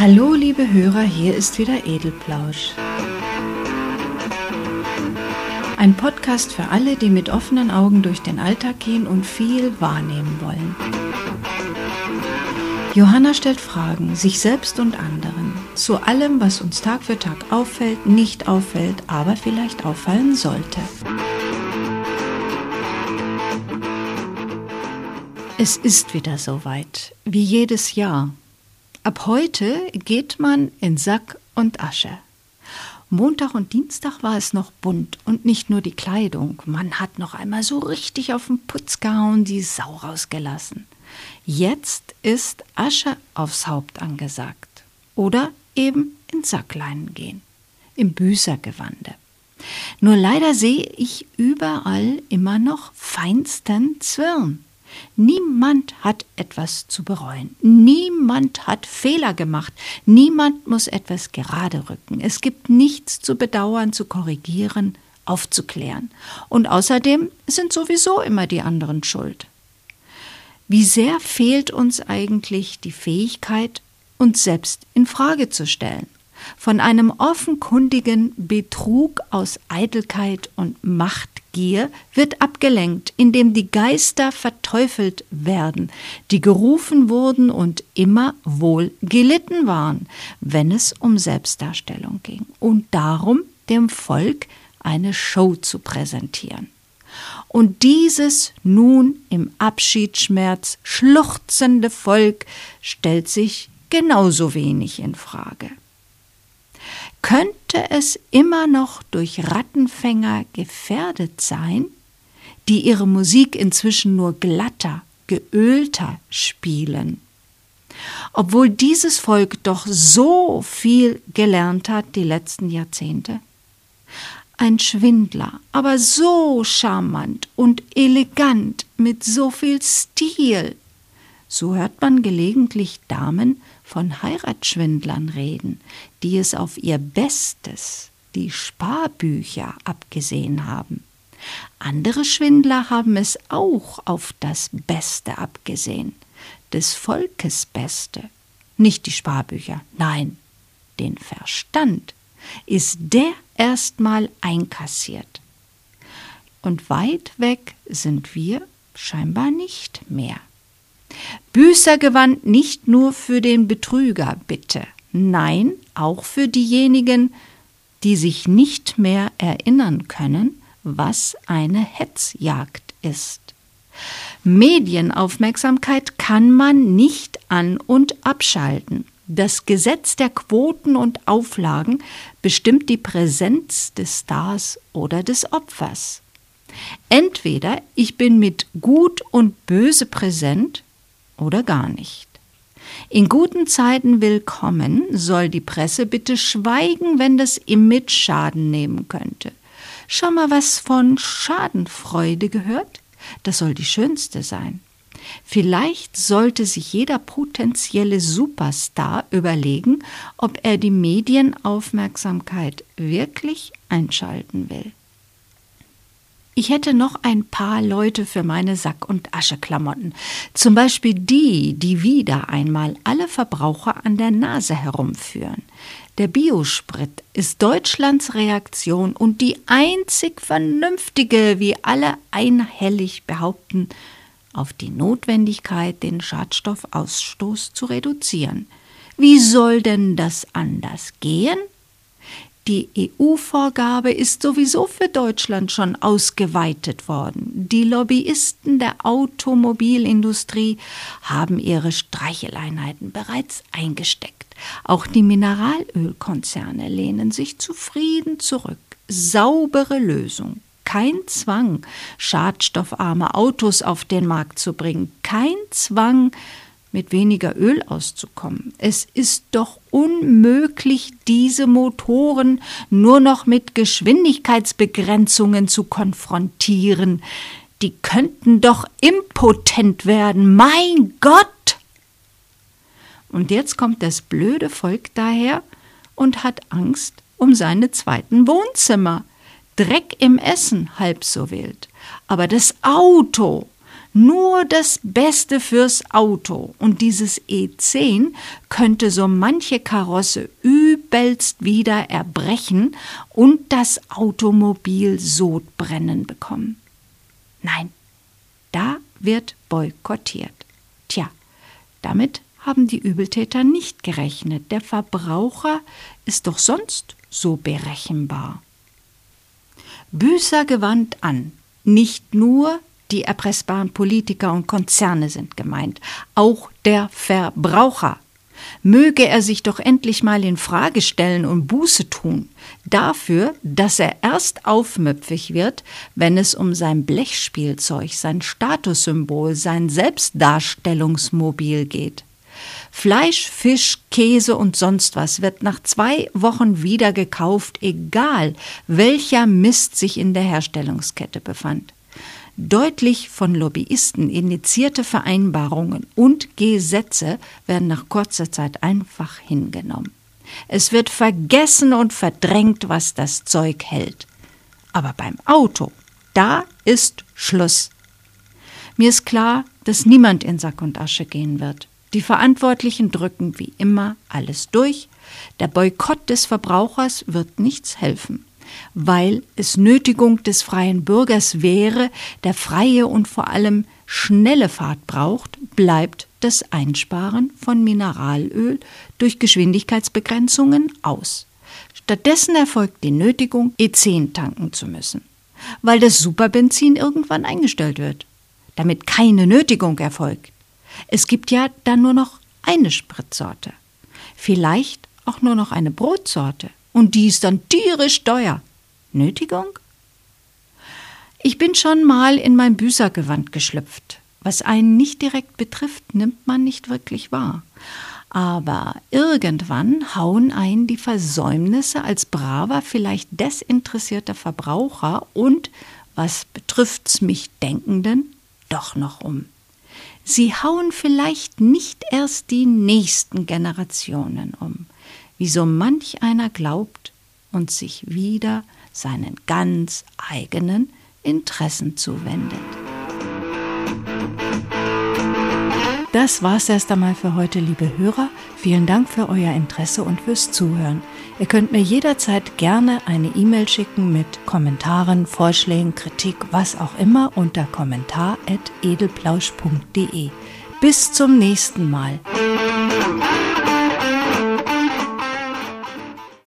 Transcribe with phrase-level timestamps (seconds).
[0.00, 2.70] Hallo, liebe Hörer, hier ist wieder Edelplausch.
[5.76, 10.40] Ein Podcast für alle, die mit offenen Augen durch den Alltag gehen und viel wahrnehmen
[10.40, 10.74] wollen.
[12.94, 18.06] Johanna stellt Fragen, sich selbst und anderen, zu allem, was uns Tag für Tag auffällt,
[18.06, 20.80] nicht auffällt, aber vielleicht auffallen sollte.
[25.58, 28.30] Es ist wieder soweit, wie jedes Jahr.
[29.02, 32.18] Ab heute geht man in Sack und Asche.
[33.08, 36.60] Montag und Dienstag war es noch bunt und nicht nur die Kleidung.
[36.66, 40.86] Man hat noch einmal so richtig auf den Putz gehauen, die Sau rausgelassen.
[41.46, 44.84] Jetzt ist Asche aufs Haupt angesagt.
[45.14, 47.40] Oder eben in Sackleinen gehen.
[47.96, 49.14] Im Büßergewande.
[50.00, 54.62] Nur leider sehe ich überall immer noch feinsten Zwirn.
[55.16, 57.56] Niemand hat etwas zu bereuen.
[57.60, 59.72] Niemand hat Fehler gemacht.
[60.06, 62.20] Niemand muss etwas gerade rücken.
[62.20, 66.10] Es gibt nichts zu bedauern, zu korrigieren, aufzuklären.
[66.48, 69.46] Und außerdem sind sowieso immer die anderen schuld.
[70.68, 73.82] Wie sehr fehlt uns eigentlich die Fähigkeit,
[74.18, 76.06] uns selbst in Frage zu stellen?
[76.56, 85.90] Von einem offenkundigen Betrug aus Eitelkeit und Machtgier wird abgelenkt, indem die Geister verteufelt werden,
[86.30, 90.06] die gerufen wurden und immer wohl gelitten waren,
[90.40, 94.46] wenn es um Selbstdarstellung ging und darum, dem Volk
[94.80, 96.70] eine Show zu präsentieren.
[97.48, 102.46] Und dieses nun im Abschiedsschmerz schluchzende Volk
[102.80, 105.70] stellt sich genauso wenig in Frage
[107.22, 111.86] könnte es immer noch durch Rattenfänger gefährdet sein,
[112.68, 117.20] die ihre Musik inzwischen nur glatter, geölter spielen.
[118.32, 123.40] Obwohl dieses Volk doch so viel gelernt hat die letzten Jahrzehnte.
[124.56, 130.76] Ein Schwindler, aber so charmant und elegant, mit so viel Stil.
[131.52, 135.80] So hört man gelegentlich Damen von Heiratsschwindlern reden,
[136.22, 141.02] die es auf ihr Bestes, die Sparbücher, abgesehen haben.
[141.80, 146.14] Andere Schwindler haben es auch auf das Beste abgesehen,
[146.72, 148.30] des Volkes Beste,
[148.76, 150.38] nicht die Sparbücher, nein,
[151.00, 152.14] den Verstand
[152.64, 155.40] ist der erstmal einkassiert.
[156.62, 158.62] Und weit weg sind wir
[158.94, 160.40] scheinbar nicht mehr.
[161.52, 167.32] Büßergewand nicht nur für den Betrüger, bitte, nein, auch für diejenigen,
[168.02, 173.40] die sich nicht mehr erinnern können, was eine Hetzjagd ist.
[174.44, 179.04] Medienaufmerksamkeit kann man nicht an und abschalten.
[179.26, 182.02] Das Gesetz der Quoten und Auflagen
[182.42, 186.22] bestimmt die Präsenz des Stars oder des Opfers.
[187.08, 190.82] Entweder ich bin mit Gut und Böse präsent
[191.40, 192.28] oder gar nicht.
[193.08, 199.52] In guten Zeiten willkommen soll die Presse bitte schweigen, wenn das Image Schaden nehmen könnte.
[200.06, 203.00] Schon mal was von Schadenfreude gehört?
[203.42, 204.80] Das soll die schönste sein.
[205.44, 210.02] Vielleicht sollte sich jeder potenzielle Superstar überlegen,
[210.36, 214.92] ob er die Medienaufmerksamkeit wirklich einschalten will.
[216.60, 220.12] Ich hätte noch ein paar Leute für meine Sack- und Ascheklamotten.
[220.52, 225.62] Zum Beispiel die, die wieder einmal alle Verbraucher an der Nase herumführen.
[226.18, 233.88] Der Biosprit ist Deutschlands Reaktion und die einzig vernünftige, wie alle einhellig behaupten,
[234.52, 238.66] auf die Notwendigkeit, den Schadstoffausstoß zu reduzieren.
[239.16, 241.56] Wie soll denn das anders gehen?
[242.68, 247.68] Die EU-Vorgabe ist sowieso für Deutschland schon ausgeweitet worden.
[247.70, 250.78] Die Lobbyisten der Automobilindustrie
[251.22, 254.54] haben ihre Streicheleinheiten bereits eingesteckt.
[254.84, 258.78] Auch die Mineralölkonzerne lehnen sich zufrieden zurück.
[259.08, 260.60] Saubere Lösung.
[260.84, 261.86] Kein Zwang,
[262.18, 265.12] schadstoffarme Autos auf den Markt zu bringen.
[265.22, 266.32] Kein Zwang,
[266.92, 268.74] mit weniger Öl auszukommen.
[268.78, 272.60] Es ist doch unmöglich, diese Motoren
[272.90, 277.22] nur noch mit Geschwindigkeitsbegrenzungen zu konfrontieren.
[277.82, 280.54] Die könnten doch impotent werden.
[280.54, 281.46] Mein Gott!
[283.28, 285.62] Und jetzt kommt das blöde Volk daher
[286.16, 289.24] und hat Angst um seine zweiten Wohnzimmer.
[289.76, 291.88] Dreck im Essen, halb so wild.
[292.26, 293.68] Aber das Auto,
[294.12, 298.32] nur das Beste fürs Auto und dieses E10
[298.68, 302.96] könnte so manche Karosse übelst wieder erbrechen
[303.30, 306.80] und das Automobil Sodbrennen bekommen.
[307.62, 307.92] Nein,
[308.72, 310.54] da wird boykottiert.
[311.08, 311.30] Tja,
[312.02, 314.70] damit haben die Übeltäter nicht gerechnet.
[314.70, 315.80] Der Verbraucher
[316.24, 318.62] ist doch sonst so berechenbar.
[320.12, 321.52] Büßer gewandt an.
[321.84, 322.80] Nicht nur
[323.10, 326.00] die erpressbaren Politiker und Konzerne sind gemeint,
[326.34, 328.18] auch der Verbraucher.
[328.82, 332.50] Möge er sich doch endlich mal in Frage stellen und Buße tun,
[332.84, 335.82] dafür, dass er erst aufmüpfig wird,
[336.14, 342.24] wenn es um sein Blechspielzeug, sein Statussymbol, sein Selbstdarstellungsmobil geht.
[342.90, 348.54] Fleisch, Fisch, Käse und sonst was wird nach zwei Wochen wieder gekauft, egal
[348.86, 351.94] welcher Mist sich in der Herstellungskette befand.
[352.68, 360.12] Deutlich von Lobbyisten initiierte Vereinbarungen und Gesetze werden nach kurzer Zeit einfach hingenommen.
[360.68, 364.26] Es wird vergessen und verdrängt, was das Zeug hält.
[364.92, 365.90] Aber beim Auto,
[366.34, 367.88] da ist Schluss.
[368.98, 371.88] Mir ist klar, dass niemand in Sack und Asche gehen wird.
[372.12, 375.08] Die Verantwortlichen drücken wie immer alles durch.
[375.60, 378.44] Der Boykott des Verbrauchers wird nichts helfen,
[378.94, 382.10] weil es Nötigung des freien Bürgers wäre,
[382.44, 388.80] der freie und vor allem schnelle Fahrt braucht, bleibt das Einsparen von Mineralöl
[389.18, 391.46] durch Geschwindigkeitsbegrenzungen aus.
[391.94, 395.22] Stattdessen erfolgt die Nötigung, E10 tanken zu müssen,
[395.82, 398.26] weil das Superbenzin irgendwann eingestellt wird,
[398.76, 400.52] damit keine Nötigung erfolgt.
[401.06, 403.72] Es gibt ja dann nur noch eine Spritsorte.
[404.36, 406.70] Vielleicht auch nur noch eine Brotsorte.
[406.92, 408.62] Und die ist dann tierisch teuer.
[409.12, 409.78] Nötigung?
[411.42, 414.20] Ich bin schon mal in mein Büßergewand geschlüpft.
[414.42, 417.62] Was einen nicht direkt betrifft, nimmt man nicht wirklich wahr.
[418.30, 425.70] Aber irgendwann hauen einen die Versäumnisse als braver, vielleicht desinteressierter Verbraucher und,
[426.14, 428.34] was betrifft's mich Denkenden,
[428.68, 429.46] doch noch um.
[430.24, 434.86] Sie hauen vielleicht nicht erst die nächsten Generationen um,
[435.40, 437.12] wie so manch einer glaubt
[437.50, 440.90] und sich wieder seinen ganz eigenen
[441.22, 442.60] Interessen zuwendet.
[446.12, 448.28] Das war's erst einmal für heute, liebe Hörer.
[448.56, 451.00] Vielen Dank für euer Interesse und fürs Zuhören.
[451.38, 457.32] Ihr könnt mir jederzeit gerne eine E-Mail schicken mit Kommentaren, Vorschlägen, Kritik, was auch immer
[457.34, 460.28] unter kommentar.edelplausch.de.
[460.82, 462.20] Bis zum nächsten Mal.